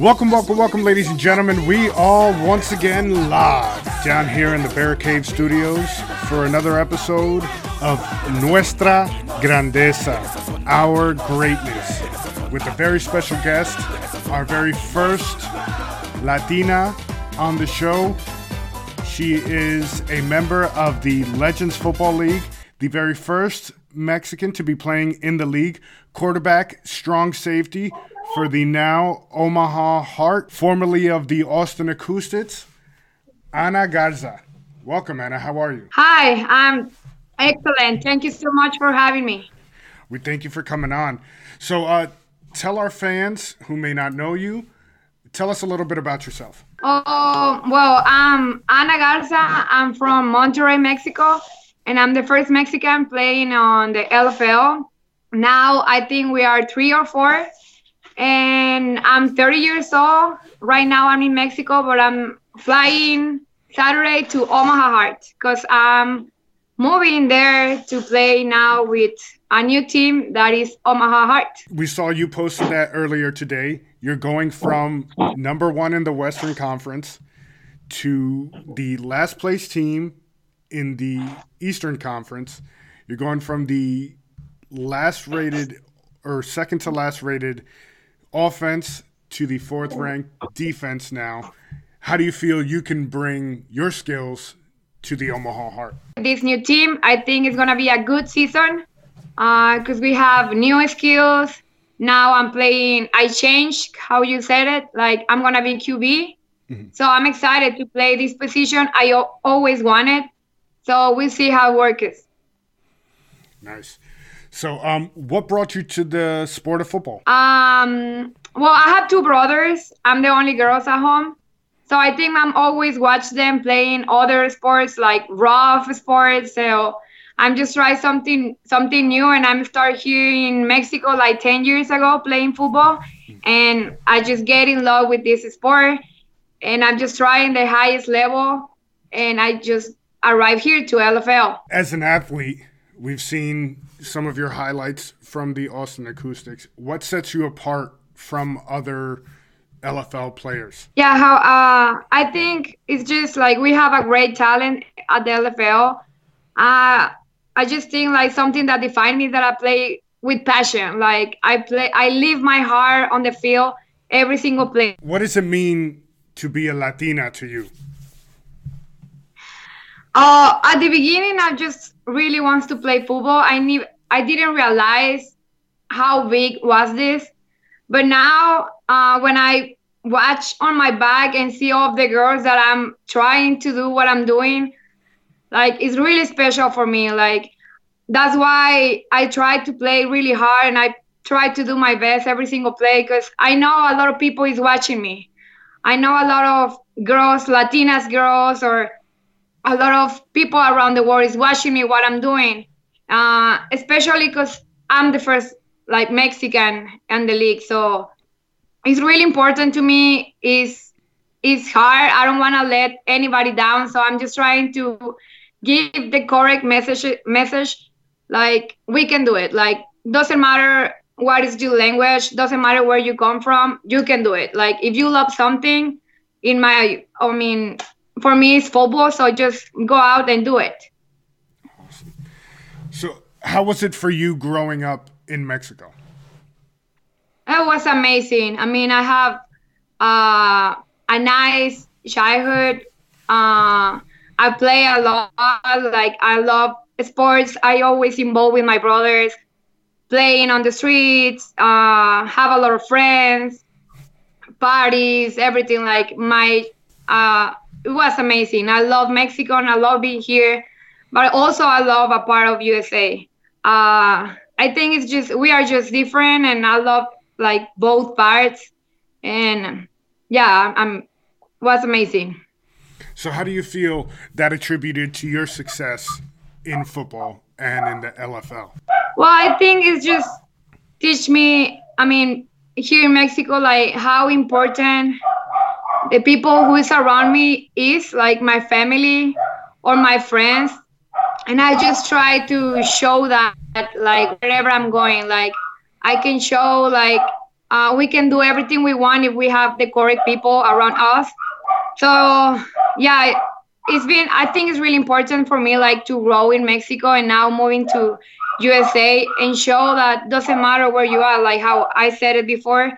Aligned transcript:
Welcome, 0.00 0.32
welcome, 0.32 0.58
welcome, 0.58 0.82
ladies 0.82 1.08
and 1.08 1.16
gentlemen. 1.16 1.66
We 1.66 1.88
are 1.90 2.32
once 2.44 2.72
again 2.72 3.30
live 3.30 4.04
down 4.04 4.28
here 4.28 4.52
in 4.52 4.64
the 4.64 4.68
Barricade 4.70 5.24
Studios 5.24 5.88
for 6.28 6.46
another 6.46 6.80
episode 6.80 7.44
of 7.80 8.00
Nuestra 8.42 9.06
Grandeza, 9.40 10.18
Our 10.66 11.14
Greatness, 11.14 12.02
with 12.50 12.66
a 12.66 12.72
very 12.72 12.98
special 12.98 13.36
guest, 13.44 13.78
our 14.30 14.44
very 14.44 14.72
first 14.72 15.44
Latina 16.24 16.92
on 17.38 17.56
the 17.56 17.66
show. 17.66 18.16
She 19.06 19.34
is 19.34 20.00
a 20.10 20.22
member 20.22 20.64
of 20.70 21.04
the 21.04 21.24
Legends 21.36 21.76
Football 21.76 22.14
League, 22.14 22.42
the 22.80 22.88
very 22.88 23.14
first 23.14 23.70
Mexican 23.94 24.50
to 24.54 24.64
be 24.64 24.74
playing 24.74 25.20
in 25.22 25.36
the 25.36 25.46
league, 25.46 25.78
quarterback, 26.14 26.84
strong 26.84 27.32
safety 27.32 27.92
for 28.34 28.48
the 28.48 28.64
now 28.64 29.28
Omaha 29.30 30.02
Heart, 30.02 30.50
formerly 30.50 31.08
of 31.08 31.28
the 31.28 31.44
Austin 31.44 31.88
Acoustics, 31.88 32.66
Ana 33.52 33.86
Garza. 33.86 34.40
Welcome, 34.84 35.20
Ana. 35.20 35.38
How 35.38 35.56
are 35.58 35.72
you? 35.72 35.88
Hi, 35.92 36.44
I'm 36.48 36.90
excellent. 37.38 38.02
Thank 38.02 38.24
you 38.24 38.32
so 38.32 38.50
much 38.50 38.76
for 38.76 38.92
having 38.92 39.24
me. 39.24 39.48
We 40.10 40.18
thank 40.18 40.42
you 40.42 40.50
for 40.50 40.64
coming 40.64 40.90
on. 40.90 41.20
So, 41.60 41.84
uh, 41.84 42.08
tell 42.54 42.76
our 42.76 42.90
fans 42.90 43.54
who 43.66 43.76
may 43.76 43.94
not 43.94 44.14
know 44.14 44.34
you, 44.34 44.66
tell 45.32 45.48
us 45.48 45.62
a 45.62 45.66
little 45.66 45.86
bit 45.86 45.98
about 45.98 46.26
yourself. 46.26 46.64
Oh, 46.82 47.62
well, 47.70 48.02
I'm 48.04 48.64
Ana 48.68 48.98
Garza. 48.98 49.36
I'm 49.38 49.94
from 49.94 50.34
Monterrey, 50.34 50.80
Mexico, 50.80 51.38
and 51.86 52.00
I'm 52.00 52.14
the 52.14 52.24
first 52.24 52.50
Mexican 52.50 53.06
playing 53.06 53.52
on 53.52 53.92
the 53.92 54.02
LFL. 54.02 54.82
Now, 55.32 55.84
I 55.86 56.04
think 56.04 56.32
we 56.32 56.44
are 56.44 56.66
three 56.66 56.92
or 56.92 57.06
four 57.06 57.46
and 58.16 58.98
I'm 59.00 59.34
30 59.34 59.56
years 59.56 59.92
old. 59.92 60.36
Right 60.60 60.86
now, 60.86 61.08
I'm 61.08 61.22
in 61.22 61.34
Mexico, 61.34 61.82
but 61.82 61.98
I'm 61.98 62.38
flying 62.58 63.40
Saturday 63.72 64.22
to 64.28 64.42
Omaha 64.42 64.90
Heart 64.90 65.24
because 65.38 65.64
I'm 65.68 66.30
moving 66.76 67.28
there 67.28 67.82
to 67.88 68.00
play 68.00 68.44
now 68.44 68.84
with 68.84 69.14
a 69.50 69.62
new 69.62 69.86
team 69.86 70.32
that 70.32 70.54
is 70.54 70.76
Omaha 70.84 71.26
Heart. 71.26 71.58
We 71.70 71.86
saw 71.86 72.10
you 72.10 72.28
posted 72.28 72.68
that 72.68 72.90
earlier 72.92 73.30
today. 73.30 73.82
You're 74.00 74.16
going 74.16 74.50
from 74.50 75.08
number 75.36 75.70
one 75.70 75.94
in 75.94 76.04
the 76.04 76.12
Western 76.12 76.54
Conference 76.54 77.20
to 77.90 78.50
the 78.74 78.96
last 78.98 79.38
place 79.38 79.68
team 79.68 80.14
in 80.70 80.96
the 80.96 81.22
Eastern 81.60 81.98
Conference. 81.98 82.62
You're 83.06 83.18
going 83.18 83.40
from 83.40 83.66
the 83.66 84.16
last 84.70 85.28
rated 85.28 85.80
or 86.24 86.42
second 86.42 86.80
to 86.80 86.90
last 86.90 87.22
rated 87.22 87.64
offense 88.34 89.02
to 89.30 89.46
the 89.46 89.58
fourth 89.58 89.94
ranked 89.94 90.30
defense 90.54 91.12
now. 91.12 91.52
How 92.00 92.16
do 92.16 92.24
you 92.24 92.32
feel 92.32 92.62
you 92.62 92.82
can 92.82 93.06
bring 93.06 93.64
your 93.70 93.90
skills 93.90 94.56
to 95.02 95.16
the 95.16 95.30
Omaha 95.30 95.70
Heart? 95.70 95.94
This 96.16 96.42
new 96.42 96.60
team, 96.60 96.98
I 97.02 97.16
think, 97.16 97.46
is 97.46 97.56
going 97.56 97.68
to 97.68 97.76
be 97.76 97.88
a 97.88 98.02
good 98.02 98.28
season 98.28 98.84
because 99.36 99.98
uh, 99.98 100.02
we 100.02 100.12
have 100.14 100.52
new 100.52 100.86
skills. 100.88 101.62
Now 101.98 102.34
I'm 102.34 102.50
playing, 102.50 103.08
I 103.14 103.28
changed 103.28 103.96
how 103.96 104.22
you 104.22 104.42
said 104.42 104.66
it. 104.68 104.84
Like 104.94 105.24
I'm 105.28 105.40
going 105.40 105.54
to 105.54 105.62
be 105.62 105.76
QB. 105.76 106.36
Mm-hmm. 106.70 106.88
So 106.92 107.04
I'm 107.04 107.26
excited 107.26 107.76
to 107.78 107.86
play 107.86 108.16
this 108.16 108.34
position. 108.34 108.88
I 108.94 109.12
o- 109.12 109.38
always 109.44 109.82
wanted. 109.82 110.24
So 110.82 111.14
we'll 111.14 111.30
see 111.30 111.50
how 111.50 111.72
it 111.72 111.76
works. 111.76 112.24
Nice. 113.62 113.98
So, 114.54 114.78
um, 114.84 115.10
what 115.14 115.48
brought 115.48 115.74
you 115.74 115.82
to 115.82 116.04
the 116.04 116.46
sport 116.46 116.80
of 116.80 116.88
football? 116.88 117.22
Um, 117.26 118.32
well, 118.54 118.70
I 118.72 118.84
have 118.94 119.08
two 119.08 119.20
brothers. 119.20 119.92
I'm 120.04 120.22
the 120.22 120.28
only 120.28 120.54
girls 120.54 120.86
at 120.86 121.00
home. 121.00 121.34
So 121.86 121.98
I 121.98 122.14
think 122.14 122.36
I'm 122.38 122.54
always 122.54 122.96
watch 122.96 123.30
them 123.30 123.62
playing 123.64 124.04
other 124.08 124.48
sports 124.50 124.96
like 124.96 125.24
rough 125.28 125.92
sports. 125.96 126.54
So 126.54 127.00
I'm 127.36 127.56
just 127.56 127.74
try 127.74 127.96
something 127.96 128.56
something 128.64 129.08
new 129.08 129.26
and 129.26 129.44
I'm 129.44 129.64
start 129.64 129.96
here 129.96 130.32
in 130.32 130.68
Mexico 130.68 131.08
like 131.16 131.40
10 131.40 131.64
years 131.64 131.90
ago 131.90 132.20
playing 132.24 132.52
football 132.52 133.00
and 133.44 133.96
I 134.06 134.22
just 134.22 134.44
get 134.44 134.68
in 134.68 134.84
love 134.84 135.08
with 135.08 135.24
this 135.24 135.52
sport 135.52 135.98
and 136.62 136.84
I'm 136.84 136.96
just 136.96 137.16
trying 137.16 137.54
the 137.54 137.66
highest 137.66 138.06
level 138.06 138.70
and 139.12 139.40
I 139.40 139.56
just 139.56 139.90
arrive 140.22 140.60
here 140.60 140.86
to 140.86 140.96
LFL. 140.96 141.58
As 141.72 141.92
an 141.92 142.04
athlete, 142.04 142.60
we've 142.98 143.20
seen 143.20 143.82
some 144.00 144.26
of 144.26 144.36
your 144.36 144.50
highlights 144.50 145.14
from 145.20 145.54
the 145.54 145.68
Austin 145.68 146.06
Acoustics. 146.06 146.68
What 146.76 147.02
sets 147.02 147.34
you 147.34 147.46
apart 147.46 147.94
from 148.14 148.60
other 148.68 149.22
LFL 149.82 150.34
players? 150.36 150.88
Yeah, 150.96 151.16
how 151.16 151.36
uh, 151.36 152.02
I 152.10 152.30
think 152.30 152.78
it's 152.88 153.04
just 153.04 153.36
like 153.36 153.58
we 153.58 153.72
have 153.72 153.92
a 153.92 154.02
great 154.04 154.36
talent 154.36 154.84
at 155.08 155.24
the 155.24 155.30
LFL. 155.30 156.00
Uh, 156.56 157.10
I 157.56 157.64
just 157.66 157.90
think 157.90 158.12
like 158.12 158.32
something 158.32 158.66
that 158.66 158.80
defines 158.80 159.16
me 159.16 159.28
that 159.28 159.42
I 159.42 159.54
play 159.54 160.02
with 160.22 160.44
passion. 160.44 160.98
Like 160.98 161.38
I 161.42 161.58
play, 161.58 161.90
I 161.92 162.08
leave 162.08 162.40
my 162.40 162.60
heart 162.60 163.12
on 163.12 163.22
the 163.22 163.32
field 163.32 163.74
every 164.10 164.38
single 164.38 164.66
play. 164.66 164.96
What 165.00 165.18
does 165.18 165.36
it 165.36 165.44
mean 165.44 166.02
to 166.36 166.48
be 166.48 166.68
a 166.68 166.74
Latina 166.74 167.30
to 167.32 167.46
you? 167.46 167.68
Uh, 170.14 170.60
at 170.64 170.78
the 170.80 170.88
beginning, 170.88 171.38
I 171.40 171.54
just 171.56 171.94
really 172.06 172.40
wants 172.40 172.66
to 172.68 172.76
play 172.76 173.00
football. 173.00 173.42
I 173.44 173.58
need, 173.58 173.86
I 174.10 174.22
didn't 174.22 174.54
realize 174.54 175.36
how 175.88 176.28
big 176.28 176.58
was 176.62 176.94
this, 176.94 177.26
but 177.88 178.06
now 178.06 178.68
uh, 178.88 179.20
when 179.20 179.36
I 179.36 179.76
watch 180.04 180.54
on 180.60 180.76
my 180.76 180.90
back 180.90 181.34
and 181.34 181.52
see 181.52 181.72
all 181.72 181.94
the 181.96 182.08
girls 182.08 182.44
that 182.44 182.58
I'm 182.58 182.94
trying 183.08 183.60
to 183.60 183.72
do 183.72 183.88
what 183.90 184.08
I'm 184.08 184.24
doing, 184.24 184.72
like 185.50 185.76
it's 185.80 185.96
really 185.96 186.24
special 186.26 186.70
for 186.70 186.86
me. 186.86 187.10
Like 187.12 187.50
that's 188.08 188.36
why 188.36 189.02
I 189.12 189.26
try 189.26 189.58
to 189.64 189.72
play 189.72 190.04
really 190.04 190.32
hard 190.32 190.66
and 190.66 190.78
I 190.78 190.94
try 191.24 191.48
to 191.48 191.64
do 191.64 191.76
my 191.76 191.94
best 191.94 192.26
every 192.26 192.46
single 192.46 192.72
play 192.72 193.02
because 193.02 193.30
I 193.38 193.54
know 193.54 193.72
a 193.72 193.96
lot 193.96 194.08
of 194.08 194.18
people 194.18 194.44
is 194.44 194.60
watching 194.60 195.00
me. 195.00 195.30
I 195.84 195.96
know 195.96 196.12
a 196.12 196.26
lot 196.26 196.44
of 196.44 196.78
girls, 197.04 197.46
Latinas 197.46 198.10
girls, 198.10 198.62
or 198.62 198.90
a 199.64 199.74
lot 199.74 199.92
of 199.92 200.32
people 200.32 200.58
around 200.58 200.94
the 200.94 201.02
world 201.02 201.24
is 201.24 201.36
watching 201.36 201.72
me 201.72 201.84
what 201.84 202.04
I'm 202.04 202.20
doing, 202.20 202.66
uh, 203.08 203.58
especially 203.72 204.28
because 204.28 204.60
I'm 204.90 205.12
the 205.12 205.18
first 205.18 205.54
like 205.88 206.10
Mexican 206.10 206.88
in 207.08 207.26
the 207.26 207.34
league. 207.34 207.62
So 207.62 208.10
it's 208.84 209.00
really 209.00 209.22
important 209.22 209.74
to 209.74 209.82
me. 209.82 210.34
Is 210.42 210.92
it's 211.42 211.70
hard. 211.72 212.10
I 212.12 212.24
don't 212.26 212.38
want 212.38 212.54
to 212.56 212.68
let 212.68 212.96
anybody 213.06 213.52
down. 213.52 213.88
So 213.88 214.00
I'm 214.00 214.18
just 214.18 214.34
trying 214.34 214.72
to 214.74 215.16
give 215.64 216.10
the 216.12 216.24
correct 216.24 216.64
message. 216.64 217.04
Message 217.26 217.90
like 218.28 218.76
we 218.86 219.06
can 219.06 219.24
do 219.24 219.34
it. 219.36 219.52
Like 219.52 219.78
doesn't 220.10 220.40
matter 220.40 220.94
what 221.16 221.44
is 221.44 221.60
your 221.60 221.76
language. 221.76 222.30
Doesn't 222.30 222.60
matter 222.60 222.84
where 222.84 222.98
you 222.98 223.14
come 223.16 223.40
from. 223.40 223.80
You 223.84 224.02
can 224.02 224.22
do 224.22 224.34
it. 224.34 224.54
Like 224.54 224.76
if 224.82 224.96
you 224.96 225.08
love 225.08 225.32
something, 225.32 225.98
in 226.42 226.60
my 226.60 227.04
I 227.20 227.32
mean 227.32 227.78
for 228.20 228.34
me 228.34 228.56
it's 228.56 228.68
football 228.68 229.10
so 229.10 229.30
just 229.32 229.70
go 229.86 229.94
out 229.94 230.28
and 230.30 230.44
do 230.44 230.58
it. 230.58 230.74
Awesome. 231.78 232.12
so 232.90 233.22
how 233.40 233.62
was 233.62 233.82
it 233.82 233.94
for 233.94 234.10
you 234.10 234.36
growing 234.36 234.84
up 234.84 235.10
in 235.28 235.46
mexico? 235.46 235.92
It 237.46 237.66
was 237.66 237.86
amazing. 237.86 238.58
I 238.58 238.66
mean 238.66 238.90
i 238.90 239.02
have 239.02 239.40
uh, 240.00 240.74
a 241.08 241.18
nice 241.18 241.86
childhood. 242.06 242.86
Uh, 243.28 244.00
i 244.38 244.50
play 244.58 244.86
a 244.86 245.00
lot 245.00 245.32
like 245.92 246.16
i 246.20 246.38
love 246.40 246.76
sports. 247.02 247.56
I 247.62 247.82
always 247.82 248.18
involved 248.18 248.54
with 248.54 248.64
my 248.64 248.78
brothers 248.78 249.32
playing 250.08 250.50
on 250.50 250.62
the 250.62 250.70
streets 250.70 251.52
uh, 251.58 252.24
have 252.26 252.56
a 252.56 252.60
lot 252.60 252.72
of 252.72 252.86
friends 252.86 253.64
parties 254.60 255.38
everything 255.38 255.84
like 255.84 256.16
my 256.16 256.64
uh, 257.08 257.54
it 257.84 257.90
was 257.90 258.18
amazing. 258.18 258.68
I 258.68 258.80
love 258.80 259.10
Mexico 259.10 259.56
and 259.56 259.68
I 259.68 259.76
love 259.76 260.00
being 260.00 260.20
here, 260.20 260.64
but 261.12 261.32
also 261.32 261.64
I 261.64 261.80
love 261.80 262.10
a 262.10 262.20
part 262.20 262.48
of 262.48 262.62
USA. 262.62 263.28
Uh, 263.64 264.34
I 264.58 264.72
think 264.74 264.94
it's 264.94 265.10
just 265.10 265.34
we 265.34 265.50
are 265.50 265.64
just 265.64 265.92
different, 265.92 266.44
and 266.44 266.66
I 266.66 266.78
love 266.78 267.06
like 267.38 267.68
both 267.76 268.16
parts. 268.16 268.70
And 269.22 269.88
yeah, 270.28 270.72
I'm 270.76 271.08
was 271.60 271.82
amazing. 271.84 272.40
So, 273.14 273.30
how 273.30 273.44
do 273.44 273.50
you 273.50 273.62
feel 273.62 274.08
that 274.34 274.52
attributed 274.52 275.14
to 275.14 275.28
your 275.28 275.46
success 275.46 276.08
in 276.64 276.84
football 276.84 277.42
and 277.58 277.88
in 277.88 278.00
the 278.00 278.10
LFL? 278.12 278.70
Well, 279.16 279.30
I 279.30 279.56
think 279.58 279.84
it's 279.84 280.04
just 280.04 280.28
teach 281.00 281.28
me. 281.28 281.80
I 281.98 282.04
mean, 282.04 282.48
here 282.76 283.04
in 283.04 283.14
Mexico, 283.14 283.58
like 283.58 283.94
how 283.94 284.28
important 284.28 285.16
the 286.10 286.20
people 286.20 286.64
who 286.64 286.76
is 286.76 286.90
around 286.90 287.32
me 287.32 287.70
is 287.76 288.12
like 288.12 288.40
my 288.40 288.60
family 288.60 289.36
or 289.82 289.96
my 289.96 290.18
friends 290.18 290.72
and 291.46 291.60
i 291.60 291.78
just 291.78 292.08
try 292.08 292.44
to 292.46 292.82
show 292.82 293.28
that 293.28 293.54
like 293.96 294.40
wherever 294.40 294.70
i'm 294.70 294.90
going 294.90 295.28
like 295.28 295.52
i 296.02 296.16
can 296.16 296.38
show 296.38 296.82
like 296.82 297.20
uh, 297.70 297.94
we 297.96 298.06
can 298.06 298.28
do 298.28 298.42
everything 298.42 298.82
we 298.82 298.94
want 298.94 299.24
if 299.24 299.34
we 299.34 299.48
have 299.48 299.78
the 299.78 299.90
correct 299.90 300.20
people 300.24 300.60
around 300.60 300.94
us. 300.98 301.28
So 301.96 302.60
yeah, 302.98 303.38
it's 303.88 304.06
been 304.06 304.28
I 304.30 304.46
think 304.46 304.70
it's 304.70 304.78
really 304.78 304.96
important 304.96 305.48
for 305.48 305.58
me 305.58 305.76
like 305.76 306.04
to 306.06 306.20
grow 306.22 306.50
in 306.50 306.64
Mexico 306.64 307.12
and 307.12 307.28
now 307.28 307.50
moving 307.50 307.86
to 307.88 308.18
USA 308.60 309.26
and 309.40 309.56
show 309.56 309.94
that 309.94 310.28
doesn't 310.28 310.60
matter 310.60 310.90
where 310.90 311.04
you 311.04 311.20
are, 311.20 311.42
like 311.42 311.60
how 311.60 311.88
I 311.94 312.10
said 312.10 312.36
it 312.36 312.46
before, 312.46 312.92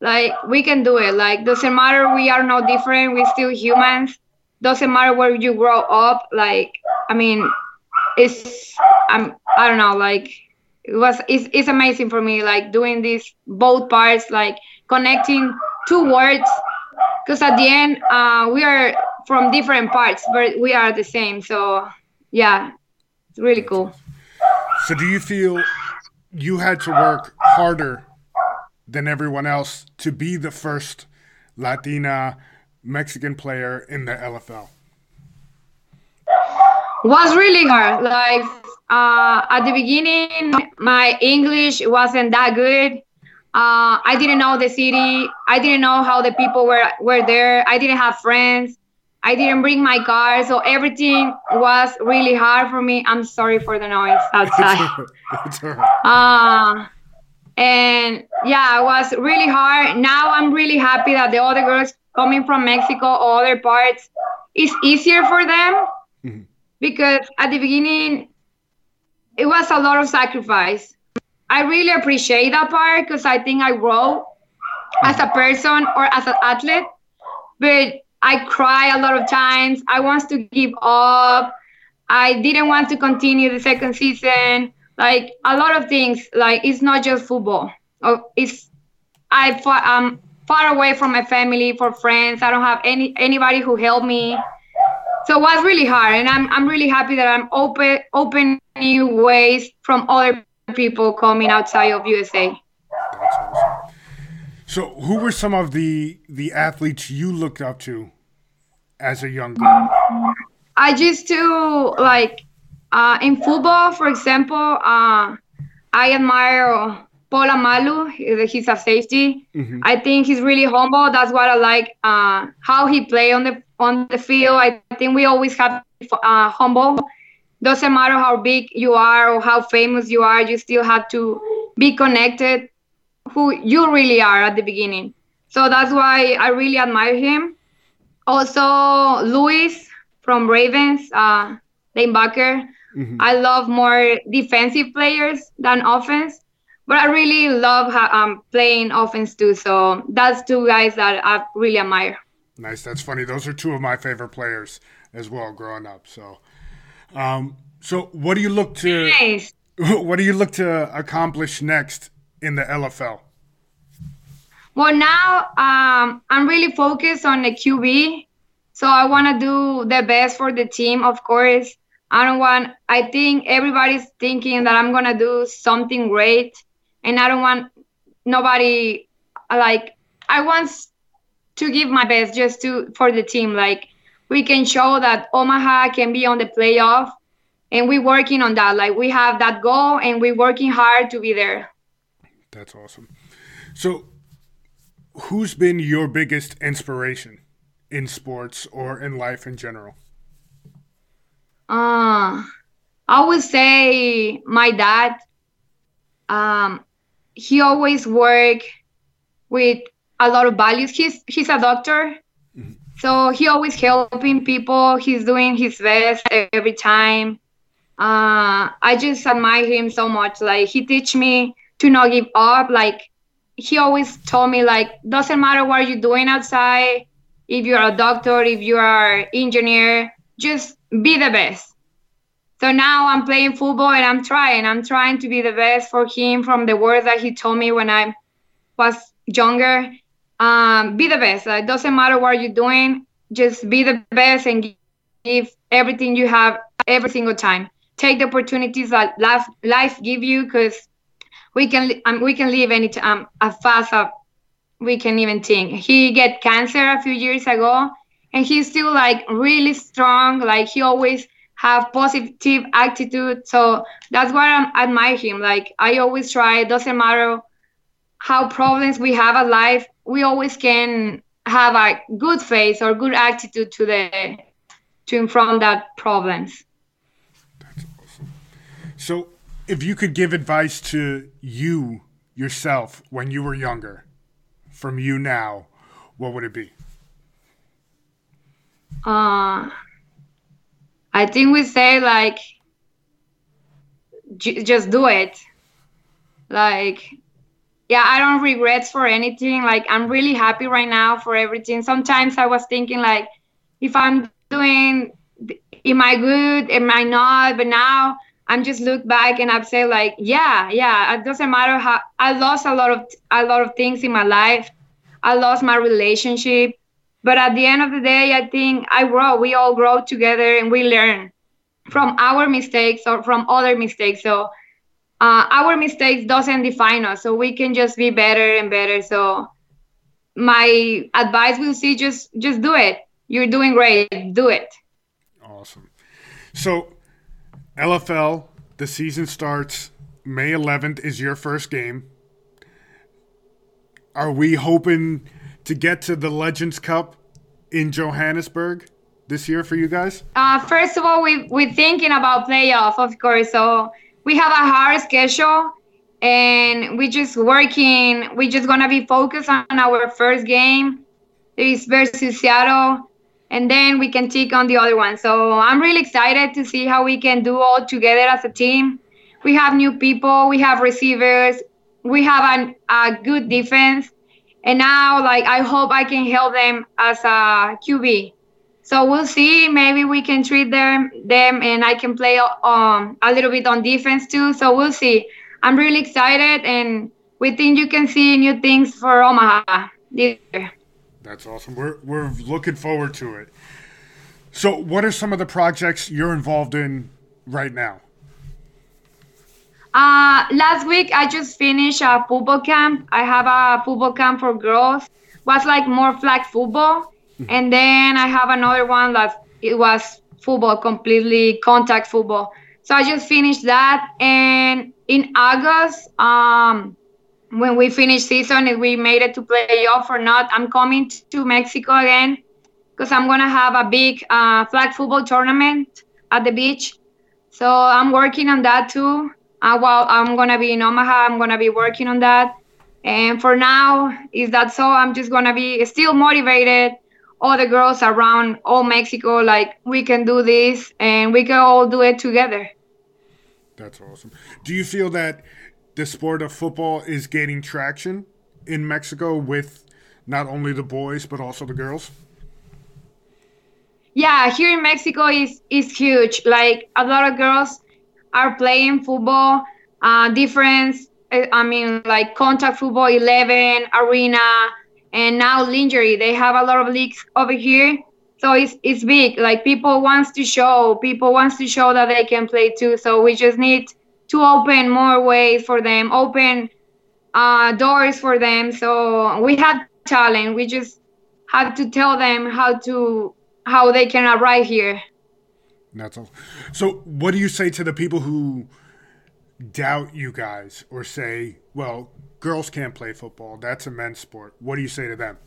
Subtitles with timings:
[0.00, 1.14] like we can do it.
[1.14, 4.18] Like doesn't matter we are no different, we're still humans.
[4.62, 6.28] Doesn't matter where you grow up.
[6.32, 6.72] Like
[7.08, 7.48] I mean,
[8.16, 8.74] it's
[9.08, 10.32] I'm I don't know like
[10.86, 14.56] it was it's, it's amazing for me like doing these both parts like
[14.88, 15.52] connecting
[15.88, 16.48] two words
[17.24, 18.94] because at the end uh, we are
[19.26, 21.88] from different parts but we are the same so
[22.30, 22.70] yeah
[23.30, 23.92] it's really cool
[24.86, 25.60] so do you feel
[26.32, 28.05] you had to work harder
[28.88, 31.06] than everyone else to be the first
[31.56, 32.36] latina
[32.82, 34.68] mexican player in the lfl
[37.04, 38.44] was really hard like
[38.88, 43.02] uh, at the beginning, my English wasn't that good.
[43.52, 45.28] Uh, I didn't know the city.
[45.48, 47.64] I didn't know how the people were were there.
[47.66, 48.78] I didn't have friends.
[49.22, 53.02] I didn't bring my car, so everything was really hard for me.
[53.08, 54.88] I'm sorry for the noise outside.
[56.04, 56.86] uh,
[57.56, 59.96] and yeah, it was really hard.
[59.96, 64.08] Now I'm really happy that the other girls coming from Mexico, or other parts,
[64.54, 65.86] it's easier for them
[66.24, 66.40] mm-hmm.
[66.80, 68.28] because at the beginning
[69.36, 70.94] it was a lot of sacrifice.
[71.48, 74.26] I really appreciate that part because I think I grow
[75.02, 76.84] as a person or as an athlete.
[77.60, 79.82] But I cry a lot of times.
[79.88, 81.54] I want to give up.
[82.08, 84.72] I didn't want to continue the second season.
[84.98, 86.28] Like a lot of things.
[86.34, 87.70] Like it's not just football.
[88.02, 88.70] Oh, it's
[89.30, 92.42] I am far away from my family, for friends.
[92.42, 94.38] I don't have any anybody who helped me
[95.26, 99.06] so it was really hard and i'm, I'm really happy that i'm open open new
[99.08, 100.44] ways from other
[100.74, 102.58] people coming outside of usa
[103.20, 103.94] awesome.
[104.66, 108.10] so who were some of the the athletes you looked up to
[109.00, 109.90] as a young girl
[110.76, 112.45] i used to like
[112.92, 115.36] uh, in football for example uh,
[115.92, 118.10] i admire Polamalu,
[118.48, 119.48] he's a safety.
[119.54, 119.80] Mm-hmm.
[119.82, 121.10] I think he's really humble.
[121.10, 121.96] That's what I like.
[122.04, 124.58] Uh, how he play on the on the field.
[124.60, 125.82] I think we always have
[126.22, 126.98] uh, humble.
[127.62, 131.40] Doesn't matter how big you are or how famous you are, you still have to
[131.76, 132.68] be connected
[133.32, 135.12] who you really are at the beginning.
[135.48, 137.56] So that's why I really admire him.
[138.26, 139.88] Also, Lewis
[140.22, 141.56] from Ravens, uh,
[141.96, 142.68] linebacker.
[142.96, 143.16] Mm-hmm.
[143.20, 146.40] I love more defensive players than offense,
[146.86, 149.54] but I really love um, playing offense too.
[149.54, 152.18] So that's two guys that I really admire.
[152.58, 152.82] Nice.
[152.82, 153.24] That's funny.
[153.24, 154.80] Those are two of my favorite players
[155.12, 156.06] as well growing up.
[156.06, 156.38] So,
[157.14, 159.10] um, so what do you look to?
[159.20, 159.52] Nice.
[159.78, 162.08] What do you look to accomplish next
[162.40, 163.20] in the LFL?
[164.74, 168.26] Well, now um, I'm really focused on the QB.
[168.72, 171.76] So I want to do the best for the team, of course.
[172.10, 176.56] I don't want, I think everybody's thinking that I'm going to do something great.
[177.02, 177.72] And I don't want
[178.24, 179.08] nobody,
[179.50, 179.96] like,
[180.28, 180.70] I want
[181.56, 183.54] to give my best just to for the team.
[183.54, 183.88] Like
[184.28, 187.10] we can show that Omaha can be on the playoff,
[187.72, 188.76] and we're working on that.
[188.76, 191.70] Like we have that goal, and we're working hard to be there.
[192.50, 193.08] That's awesome.
[193.74, 194.08] So,
[195.14, 197.40] who's been your biggest inspiration
[197.90, 199.94] in sports or in life in general?
[201.68, 202.42] Uh,
[203.08, 205.16] I would say my dad.
[206.28, 206.84] Um,
[207.34, 208.62] he always work
[209.48, 209.82] with
[210.18, 210.90] a lot of values.
[210.90, 212.16] He's he's a doctor,
[212.56, 212.72] mm-hmm.
[212.98, 214.96] so he always helping people.
[214.96, 217.38] He's doing his best every time.
[217.98, 220.40] Uh, I just admire him so much.
[220.40, 222.70] Like he teach me to not give up.
[222.70, 223.10] Like
[223.56, 227.06] he always told me like doesn't matter what you're doing outside.
[227.48, 231.74] If you're a doctor, if you are engineer, just be the best.
[232.60, 234.64] So now I'm playing football and I'm trying.
[234.64, 237.72] I'm trying to be the best for him from the words that he told me
[237.72, 238.14] when I
[238.78, 239.90] was younger
[240.38, 241.46] um, be the best.
[241.46, 243.06] it doesn't matter what you're doing.
[243.32, 247.22] Just be the best and give everything you have every single time.
[247.52, 250.60] Take the opportunities that life life give you because
[251.32, 254.06] we can um, we can live any time um, as fast as
[254.80, 255.72] we can even think.
[255.72, 257.90] He get cancer a few years ago,
[258.32, 260.40] and he's still like really strong.
[260.40, 263.46] Like he always have positive attitude.
[263.48, 265.40] So that's why I admire him.
[265.40, 266.60] Like I always try.
[266.60, 267.40] It doesn't matter
[268.18, 273.12] how problems we have at life we always can have a good face or good
[273.12, 274.38] attitude to the
[275.06, 276.64] to confront that problems.
[277.60, 278.32] That's awesome.
[278.96, 279.28] So,
[279.68, 282.00] if you could give advice to you
[282.34, 284.06] yourself when you were younger,
[284.70, 285.66] from you now,
[286.16, 286.72] what would it be?
[289.04, 289.70] Uh,
[291.12, 292.38] I think we say like,
[294.36, 295.38] j- just do it.
[296.48, 297.08] Like,
[297.88, 299.62] yeah, I don't regrets for anything.
[299.64, 301.82] Like, I'm really happy right now for everything.
[301.82, 303.28] Sometimes I was thinking like,
[303.80, 305.12] if I'm doing,
[305.84, 306.70] am I good?
[306.70, 307.56] Am I not?
[307.56, 308.16] But now
[308.46, 311.14] I'm just look back and I've said like, yeah, yeah.
[311.14, 313.00] It doesn't matter how I lost a lot of
[313.30, 314.70] a lot of things in my life.
[315.22, 316.72] I lost my relationship,
[317.26, 319.34] but at the end of the day, I think I grow.
[319.34, 321.32] We all grow together and we learn
[321.90, 324.22] from our mistakes or from other mistakes.
[324.22, 324.44] So
[325.20, 327.24] uh, our mistakes doesn't define us.
[327.24, 329.02] So we can just be better and better.
[329.02, 329.48] So
[330.36, 332.98] my advice will see just just do it.
[333.26, 334.08] You're doing great.
[334.32, 334.72] Do it.
[335.44, 335.90] Awesome.
[336.54, 336.94] So
[337.76, 339.90] LFL, the season starts
[340.24, 342.08] May 11th is your first game.
[344.14, 345.28] Are we hoping
[345.66, 347.16] to get to the Legends Cup
[347.70, 348.88] in Johannesburg
[349.28, 350.22] this year for you guys?
[350.34, 353.52] Uh, first of all, we we're thinking about playoff, of course.
[353.52, 353.92] So
[354.24, 355.72] we have a hard schedule,
[356.22, 358.34] and we just working.
[358.36, 361.00] We just gonna be focused on our first game.
[361.56, 363.10] It's versus Seattle,
[363.50, 365.16] and then we can take on the other one.
[365.16, 369.00] So I'm really excited to see how we can do all together as a team.
[369.42, 371.62] We have new people, we have receivers,
[372.02, 374.10] we have an, a good defense,
[374.66, 378.34] and now like I hope I can help them as a QB.
[378.82, 379.68] So we'll see.
[379.68, 383.82] Maybe we can treat them them, and I can play um a little bit on
[383.82, 384.52] defense too.
[384.52, 385.28] So we'll see.
[385.62, 390.72] I'm really excited, and we think you can see new things for Omaha this year.
[391.22, 391.74] That's awesome.
[391.74, 393.48] We're we're looking forward to it.
[394.52, 397.10] So, what are some of the projects you're involved in
[397.46, 398.00] right now?
[399.96, 403.08] Uh, last week I just finished a football camp.
[403.12, 405.08] I have a football camp for girls.
[405.46, 407.46] Was like more flag football, mm-hmm.
[407.48, 412.52] and then I have another one that it was football, completely contact football.
[412.82, 416.96] So I just finished that, and in August, um,
[417.50, 421.44] when we finish season if we made it to playoff or not i'm coming to
[421.44, 422.36] mexico again
[422.90, 426.94] because i'm gonna have a big uh, flag football tournament at the beach
[427.50, 429.30] so i'm working on that too
[429.62, 431.26] uh, while i'm gonna be in omaha.
[431.26, 432.54] I'm gonna be working on that.
[433.04, 436.92] And for now is that so i'm just gonna be still motivated.
[437.38, 441.86] All the girls around all mexico like we can do this and we can all
[441.86, 442.70] do it together.
[443.76, 444.30] That's awesome.
[444.64, 445.44] Do you feel that
[445.96, 448.24] the sport of football is gaining traction
[448.66, 449.84] in Mexico with
[450.26, 452.10] not only the boys but also the girls?
[454.14, 456.42] Yeah, here in Mexico is is huge.
[456.46, 457.80] Like a lot of girls
[458.36, 459.64] are playing football.
[460.02, 461.08] Uh, difference.
[461.32, 464.38] Eh, I mean, like contact football, eleven, arena,
[465.12, 466.16] and now lingerie.
[466.16, 467.98] They have a lot of leagues over here,
[468.38, 469.38] so it's it's big.
[469.38, 472.96] Like people wants to show, people wants to show that they can play too.
[472.98, 473.88] So we just need
[474.28, 476.70] to open more ways for them, open
[477.34, 478.72] uh, doors for them.
[478.72, 480.54] So we have talent.
[480.56, 481.00] We just
[481.50, 483.34] have to tell them how to
[483.66, 485.00] how they can arrive here.
[485.96, 486.30] That's all.
[486.72, 488.68] So, what do you say to the people who
[489.72, 492.10] doubt you guys or say, "Well,
[492.40, 493.56] girls can't play football.
[493.56, 495.38] That's a men's sport." What do you say to them?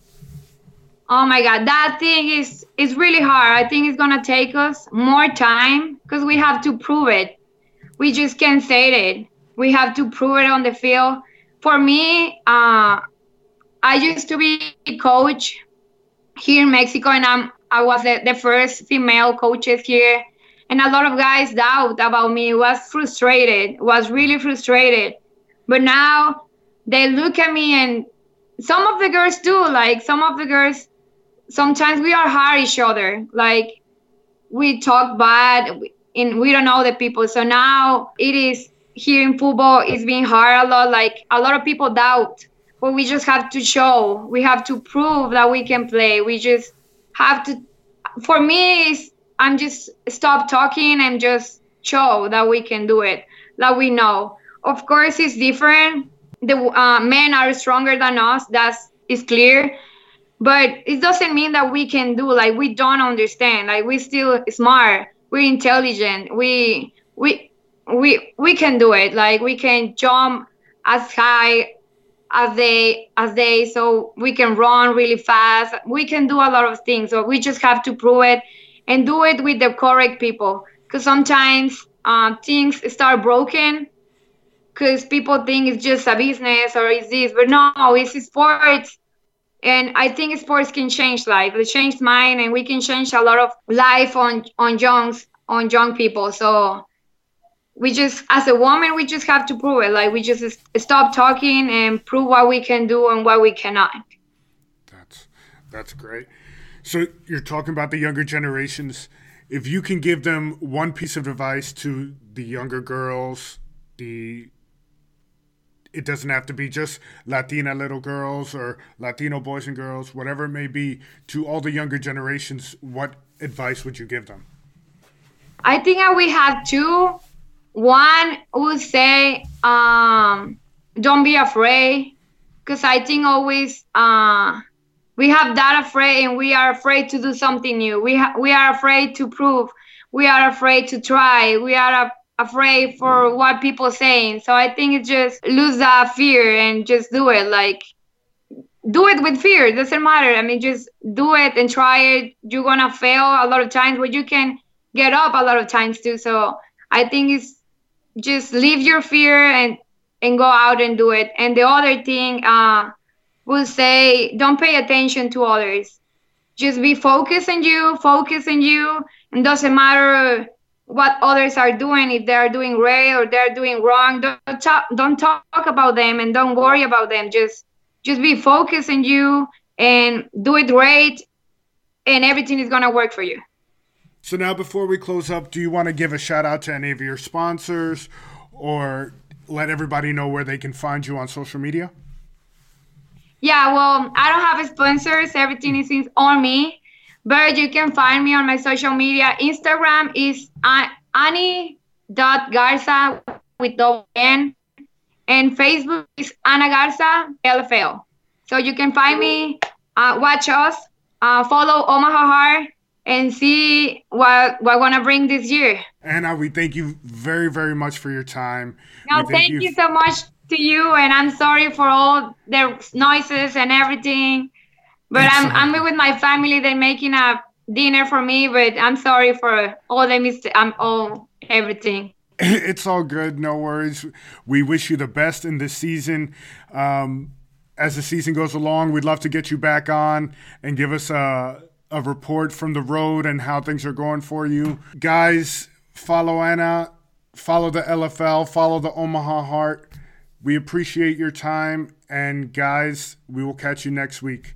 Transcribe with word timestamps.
Oh 1.08 1.26
my 1.26 1.42
God, 1.42 1.66
that 1.66 1.98
thing 2.00 2.30
is 2.30 2.66
is 2.78 2.96
really 2.96 3.22
hard. 3.22 3.64
I 3.64 3.68
think 3.68 3.88
it's 3.88 3.98
gonna 3.98 4.24
take 4.24 4.56
us 4.56 4.88
more 4.92 5.28
time 5.30 6.00
because 6.04 6.26
we 6.26 6.38
have 6.38 6.62
to 6.64 6.78
prove 6.78 7.10
it 7.10 7.40
we 8.00 8.14
just 8.14 8.40
can't 8.40 8.64
say 8.64 9.12
it. 9.12 9.28
We 9.56 9.72
have 9.74 9.94
to 9.98 10.10
prove 10.10 10.38
it 10.38 10.50
on 10.50 10.64
the 10.64 10.74
field. 10.74 11.20
For 11.62 11.78
me, 11.78 12.42
uh, 12.48 13.02
I 13.84 13.96
used 13.96 14.30
to 14.30 14.38
be 14.38 14.62
a 14.88 14.98
coach 14.98 15.60
here 16.40 16.64
in 16.64 16.72
Mexico, 16.72 17.10
and 17.10 17.26
I'm 17.26 17.52
I 17.70 17.84
was 17.84 18.02
the, 18.02 18.22
the 18.26 18.34
first 18.34 18.88
female 18.88 19.38
coaches 19.38 19.82
here, 19.82 20.24
and 20.70 20.82
a 20.82 20.90
lot 20.90 21.06
of 21.12 21.18
guys 21.18 21.54
doubt 21.54 22.00
about 22.00 22.32
me. 22.32 22.54
Was 22.54 22.80
frustrated. 22.92 23.80
Was 23.82 24.10
really 24.12 24.40
frustrated. 24.40 25.16
But 25.68 25.82
now 25.82 26.46
they 26.86 27.10
look 27.10 27.40
at 27.40 27.52
me, 27.52 27.74
and 27.74 28.06
some 28.60 28.86
of 28.88 29.00
the 29.00 29.10
girls 29.10 29.40
do. 29.40 29.68
Like 29.68 30.02
some 30.02 30.22
of 30.22 30.38
the 30.38 30.46
girls, 30.46 30.88
sometimes 31.50 32.02
we 32.02 32.14
are 32.14 32.28
hard 32.28 32.62
each 32.62 32.80
other. 32.80 33.26
Like 33.34 33.82
we 34.50 34.80
talk 34.80 35.18
bad 35.18 35.80
and 36.16 36.40
we 36.40 36.52
don't 36.52 36.66
know 36.66 36.84
the 36.84 36.94
people. 36.94 37.28
So 37.28 37.44
now 37.44 38.12
it 38.18 38.36
is 38.36 38.70
here 38.94 39.24
in 39.24 39.38
football, 39.38 39.84
it's 39.86 40.04
being 40.04 40.26
hard 40.26 40.68
a 40.68 40.70
lot. 40.70 40.92
Like 40.92 41.26
a 41.32 41.40
lot 41.40 41.56
of 41.56 41.64
people 41.64 41.90
doubt, 41.94 42.46
but 42.82 42.94
we 42.94 43.06
just 43.06 43.26
have 43.26 43.50
to 43.52 43.62
show, 43.62 44.26
we 44.30 44.42
have 44.44 44.64
to 44.66 44.80
prove 44.82 45.32
that 45.32 45.50
we 45.50 45.66
can 45.66 45.88
play. 45.88 46.22
We 46.22 46.38
just 46.40 46.74
have 47.14 47.44
to. 47.46 47.62
For 48.24 48.42
me, 48.42 48.96
I'm 49.40 49.58
just 49.58 49.90
stop 50.10 50.50
talking 50.50 51.02
and 51.02 51.20
just 51.20 51.62
show 51.82 52.28
that 52.30 52.48
we 52.50 52.62
can 52.64 52.88
do 52.88 53.02
it, 53.02 53.26
that 53.58 53.78
we 53.78 53.90
know. 53.90 54.38
Of 54.64 54.86
course, 54.86 55.20
it's 55.20 55.38
different. 55.38 56.12
The 56.42 56.56
uh, 56.58 57.00
men 57.02 57.34
are 57.34 57.54
stronger 57.54 57.98
than 57.98 58.18
us. 58.20 58.46
That's 58.48 58.90
is 59.10 59.24
clear 59.24 59.78
but 60.40 60.70
it 60.86 61.02
doesn't 61.02 61.34
mean 61.34 61.54
that 61.54 61.72
we 61.72 61.88
can 61.90 62.16
do 62.16 62.32
like 62.32 62.56
we 62.58 62.74
don't 62.76 63.02
understand 63.02 63.68
like 63.68 63.86
we 63.86 64.00
still 64.00 64.44
smart 64.50 65.08
we're 65.32 65.48
intelligent 65.48 66.36
we 66.36 66.94
we 67.16 67.52
we 67.94 68.34
we 68.38 68.56
can 68.56 68.78
do 68.78 68.94
it 68.94 69.14
like 69.14 69.42
we 69.42 69.58
can 69.58 69.96
jump 69.96 70.48
as 70.86 71.14
high 71.14 71.72
as 72.32 72.56
they 72.56 73.10
as 73.18 73.34
they 73.36 73.66
so 73.66 74.14
we 74.18 74.34
can 74.36 74.56
run 74.56 74.96
really 74.96 75.18
fast 75.18 75.76
we 75.86 76.06
can 76.06 76.28
do 76.28 76.36
a 76.36 76.50
lot 76.50 76.66
of 76.66 76.80
things 76.86 77.10
so 77.10 77.24
we 77.26 77.40
just 77.40 77.62
have 77.62 77.82
to 77.84 77.96
prove 77.96 78.24
it 78.24 78.42
and 78.90 79.08
do 79.08 79.24
it 79.24 79.44
with 79.44 79.60
the 79.62 79.74
correct 79.74 80.20
people 80.20 80.66
because 80.90 81.06
sometimes 81.06 81.88
uh, 82.06 82.36
things 82.46 82.82
start 82.94 83.24
broken 83.24 83.88
because 84.74 85.06
people 85.06 85.46
think 85.46 85.68
it's 85.70 85.84
just 85.84 86.08
a 86.08 86.16
business 86.18 86.76
or 86.76 86.88
it's 86.90 87.10
this 87.10 87.34
but 87.34 87.50
no 87.50 87.80
it's 87.80 88.06
sports 88.12 88.84
and 89.64 89.92
I 89.96 90.10
think 90.10 90.38
sports 90.40 90.72
can 90.72 90.90
change 90.90 91.28
life. 91.28 91.54
It 91.56 91.66
changed 91.66 92.02
mine, 92.02 92.40
and 92.40 92.52
we 92.52 92.64
can 92.66 92.82
change 92.82 93.14
a 93.14 93.22
lot 93.22 93.40
of 93.40 93.52
life 93.68 94.16
on 94.16 94.44
on 94.58 94.80
youngs 94.80 95.28
on 95.48 95.70
young 95.70 95.96
people. 95.96 96.32
So 96.32 96.86
we 97.76 97.92
just, 97.94 98.24
as 98.30 98.48
a 98.48 98.56
woman, 98.56 98.96
we 98.96 99.06
just 99.06 99.26
have 99.28 99.46
to 99.48 99.58
prove 99.58 99.84
it. 99.84 99.92
Like 99.92 100.12
we 100.14 100.22
just 100.22 100.60
stop 100.78 101.16
talking 101.16 101.70
and 101.70 102.04
prove 102.06 102.28
what 102.28 102.48
we 102.48 102.64
can 102.64 102.88
do 102.88 103.10
and 103.10 103.26
what 103.26 103.42
we 103.42 103.52
cannot. 103.54 103.92
That's 104.92 105.28
that's 105.72 105.94
great. 105.94 106.28
So 106.84 107.08
you're 107.28 107.42
talking 107.42 107.74
about 107.74 107.92
the 107.92 107.98
younger 107.98 108.24
generations. 108.24 109.10
If 109.50 109.68
you 109.68 109.82
can 109.82 110.00
give 110.00 110.24
them 110.24 110.58
one 110.60 110.94
piece 110.94 111.18
of 111.18 111.28
advice 111.28 111.74
to 111.74 112.16
the 112.34 112.44
younger 112.44 112.82
girls, 112.82 113.60
the 113.98 114.50
it 115.92 116.06
doesn't 116.06 116.30
have 116.30 116.46
to 116.46 116.54
be 116.54 116.70
just 116.70 117.00
Latina 117.26 117.74
little 117.74 118.00
girls 118.00 118.54
or 118.54 118.78
Latino 119.00 119.40
boys 119.40 119.68
and 119.68 119.76
girls, 119.76 120.14
whatever 120.14 120.46
it 120.46 120.50
may 120.50 120.68
be, 120.68 121.00
to 121.28 121.48
all 121.48 121.62
the 121.62 121.72
younger 121.72 121.98
generations, 121.98 122.76
what 122.82 123.16
advice 123.42 123.84
would 123.84 123.98
you 123.98 124.06
give 124.06 124.28
them? 124.28 124.46
I 125.64 125.80
think 125.80 126.16
we 126.16 126.30
have 126.30 126.64
two. 126.64 127.20
One 127.74 128.38
would 128.54 128.80
say, 128.80 129.46
um, 129.64 130.60
don't 131.00 131.24
be 131.24 131.36
afraid, 131.36 132.16
because 132.64 132.84
I 132.84 133.04
think 133.04 133.26
always 133.26 133.84
uh, 133.96 134.62
we 135.20 135.28
have 135.28 135.58
that 135.58 135.84
afraid, 135.86 136.24
and 136.24 136.38
we 136.38 136.54
are 136.54 136.72
afraid 136.72 137.10
to 137.10 137.22
do 137.22 137.34
something 137.34 137.78
new. 137.78 138.02
We 138.02 138.16
ha- 138.16 138.36
we 138.40 138.54
are 138.54 138.72
afraid 138.72 139.16
to 139.16 139.28
prove. 139.30 139.70
We 140.14 140.28
are 140.28 140.48
afraid 140.48 140.88
to 140.90 141.02
try. 141.02 141.58
We 141.58 141.76
are 141.76 142.10
afraid 142.38 142.98
for 142.98 143.36
what 143.36 143.60
people 143.60 143.92
saying. 143.92 144.40
So 144.46 144.54
I 144.54 144.74
think 144.74 144.94
it's 144.94 145.10
just 145.10 145.46
lose 145.46 145.78
that 145.80 146.14
fear 146.16 146.56
and 146.56 146.88
just 146.88 147.12
do 147.12 147.28
it. 147.32 147.48
Like 147.50 147.84
do 148.90 149.08
it 149.10 149.22
with 149.22 149.38
fear. 149.42 149.66
It 149.66 149.76
doesn't 149.76 150.02
matter. 150.02 150.34
I 150.38 150.42
mean, 150.42 150.62
just 150.62 150.88
do 151.14 151.36
it 151.36 151.58
and 151.58 151.70
try 151.70 151.98
it. 152.16 152.36
You're 152.42 152.64
gonna 152.64 152.90
fail 152.90 153.26
a 153.26 153.48
lot 153.52 153.60
of 153.62 153.70
times, 153.70 153.98
but 154.00 154.14
you 154.14 154.24
can 154.24 154.58
get 154.96 155.12
up 155.12 155.34
a 155.34 155.44
lot 155.44 155.58
of 155.58 155.68
times 155.68 156.00
too. 156.00 156.18
So 156.18 156.58
I 156.90 157.10
think 157.10 157.32
it's 157.32 157.56
just 158.18 158.54
leave 158.54 158.80
your 158.80 159.02
fear 159.02 159.36
and 159.36 159.78
and 160.22 160.38
go 160.38 160.46
out 160.46 160.82
and 160.82 160.98
do 160.98 161.12
it. 161.12 161.30
And 161.38 161.58
the 161.58 161.64
other 161.64 162.04
thing, 162.04 162.46
uh, 162.46 162.92
will 163.50 163.66
say 163.66 164.38
don't 164.38 164.60
pay 164.60 164.76
attention 164.76 165.32
to 165.32 165.44
others. 165.44 166.00
Just 166.56 166.80
be 166.80 166.94
focused 166.94 167.50
on 167.50 167.64
you, 167.64 167.98
focus 167.98 168.48
on 168.48 168.62
you, 168.62 169.04
and 169.32 169.44
doesn't 169.44 169.74
matter 169.74 170.48
what 170.86 171.18
others 171.24 171.58
are 171.58 171.76
doing 171.76 172.12
if 172.12 172.28
they 172.28 172.34
are 172.34 172.50
doing 172.50 172.76
great 172.76 173.14
or 173.14 173.26
they're 173.26 173.54
doing 173.54 173.82
wrong 173.82 174.22
don't 174.22 174.62
talk 174.62 174.86
don't 174.96 175.18
talk 175.18 175.44
about 175.66 175.96
them 175.96 176.20
and 176.20 176.32
don't 176.34 176.56
worry 176.56 176.84
about 176.84 177.10
them. 177.10 177.32
Just 177.32 177.66
just 178.04 178.22
be 178.22 178.36
focused 178.36 178.90
on 178.90 179.04
you 179.04 179.48
and 179.80 180.30
do 180.44 180.56
it 180.56 180.70
right 180.70 181.20
and 182.06 182.24
everything 182.24 182.60
is 182.60 182.70
to 182.70 182.90
work 182.92 183.12
for 183.14 183.24
you. 183.24 183.42
So 184.22 184.38
now 184.38 184.54
before 184.54 184.86
we 184.86 185.00
close 185.00 185.32
up 185.32 185.50
do 185.50 185.60
you 185.60 185.72
want 185.72 185.88
to 185.88 185.94
give 185.94 186.14
a 186.14 186.20
shout 186.20 186.46
out 186.46 186.62
to 186.64 186.74
any 186.74 186.92
of 186.92 187.02
your 187.02 187.18
sponsors 187.18 188.10
or 188.52 189.14
let 189.48 189.72
everybody 189.72 190.14
know 190.14 190.28
where 190.28 190.44
they 190.44 190.60
can 190.60 190.72
find 190.72 191.08
you 191.08 191.18
on 191.18 191.28
social 191.28 191.60
media 191.60 191.90
yeah 193.42 193.74
well 193.74 194.12
i 194.16 194.30
don't 194.30 194.42
have 194.42 194.68
sponsors 194.68 195.32
everything 195.36 195.76
is 195.76 196.10
on 196.18 196.42
me 196.42 196.80
but 197.26 197.58
you 197.58 197.70
can 197.70 197.92
find 197.92 198.24
me 198.24 198.34
on 198.34 198.48
my 198.48 198.56
social 198.58 198.92
media. 198.92 199.36
Instagram 199.40 200.12
is 200.16 200.50
Annie.Garza 201.14 203.22
with 203.60 203.78
double 203.78 204.08
N. 204.16 204.56
And 205.28 205.56
Facebook 205.56 206.08
is 206.18 206.34
Ana 206.44 206.70
Garza 206.70 207.28
LFL. 207.46 208.02
So 208.48 208.58
you 208.58 208.74
can 208.74 208.92
find 208.94 209.20
me, 209.20 209.60
uh, 209.96 210.18
watch 210.20 210.50
us, 210.50 210.76
uh, 211.22 211.48
follow 211.48 211.86
Omaha 211.86 212.18
Heart, 212.18 212.70
and 213.06 213.32
see 213.32 214.04
what 214.10 214.58
we're 214.64 214.80
gonna 214.80 215.04
bring 215.04 215.28
this 215.28 215.52
year. 215.52 215.80
Ana, 216.04 216.36
we 216.36 216.50
thank 216.50 216.76
you 216.76 216.98
very, 217.04 217.52
very 217.52 217.76
much 217.76 218.00
for 218.00 218.10
your 218.10 218.24
time. 218.24 218.76
No, 219.08 219.24
thank, 219.24 219.50
you, 219.50 219.62
you 219.62 219.72
so 219.74 219.88
much 219.88 220.24
to 220.50 220.62
you, 220.62 220.94
and 220.96 221.14
I'm 221.14 221.32
sorry 221.32 221.72
for 221.72 221.88
all 221.88 222.36
the 222.48 222.90
noises 222.94 223.56
and 223.56 223.72
everything. 223.72 224.50
But 225.12 225.28
I'm 225.32 225.52
I'm 225.52 225.84
with 225.84 225.96
my 225.96 226.18
family. 226.18 226.60
They're 226.60 226.76
making 226.76 227.14
a 227.14 227.44
dinner 227.72 228.06
for 228.06 228.22
me, 228.22 228.48
but 228.48 228.78
I'm 228.78 228.96
sorry 228.96 229.34
for 229.34 229.76
all 229.90 230.08
the 230.08 230.20
mistakes. 230.20 230.54
I'm 230.56 230.74
all 230.80 231.30
everything. 231.50 232.14
It's 232.42 232.88
all 232.88 233.04
good. 233.04 233.38
No 233.38 233.58
worries. 233.58 234.06
We 234.46 234.64
wish 234.64 234.90
you 234.90 234.96
the 234.96 235.10
best 235.10 235.44
in 235.44 235.58
this 235.58 235.76
season. 235.76 236.34
Um, 236.72 237.34
as 237.78 237.98
the 237.98 238.02
season 238.02 238.34
goes 238.34 238.54
along, 238.54 238.94
we'd 238.94 239.04
love 239.04 239.20
to 239.22 239.30
get 239.30 239.52
you 239.52 239.58
back 239.58 239.90
on 239.90 240.34
and 240.64 240.78
give 240.78 240.94
us 240.94 241.10
a 241.10 241.64
a 241.92 242.02
report 242.02 242.54
from 242.54 242.74
the 242.74 242.82
road 242.82 243.26
and 243.26 243.42
how 243.42 243.62
things 243.62 243.86
are 243.86 243.94
going 243.94 244.22
for 244.22 244.46
you. 244.46 244.80
Guys, 245.00 245.70
follow 245.92 246.40
Ana, 246.40 246.92
follow 247.36 247.70
the 247.70 247.82
LFL, 247.82 248.48
follow 248.48 248.80
the 248.80 248.92
Omaha 248.94 249.44
Heart. 249.44 249.92
We 250.42 250.56
appreciate 250.56 251.18
your 251.18 251.32
time. 251.32 251.96
And 252.10 252.54
guys, 252.54 253.18
we 253.28 253.44
will 253.44 253.54
catch 253.54 253.86
you 253.86 253.92
next 253.92 254.22
week. 254.22 254.56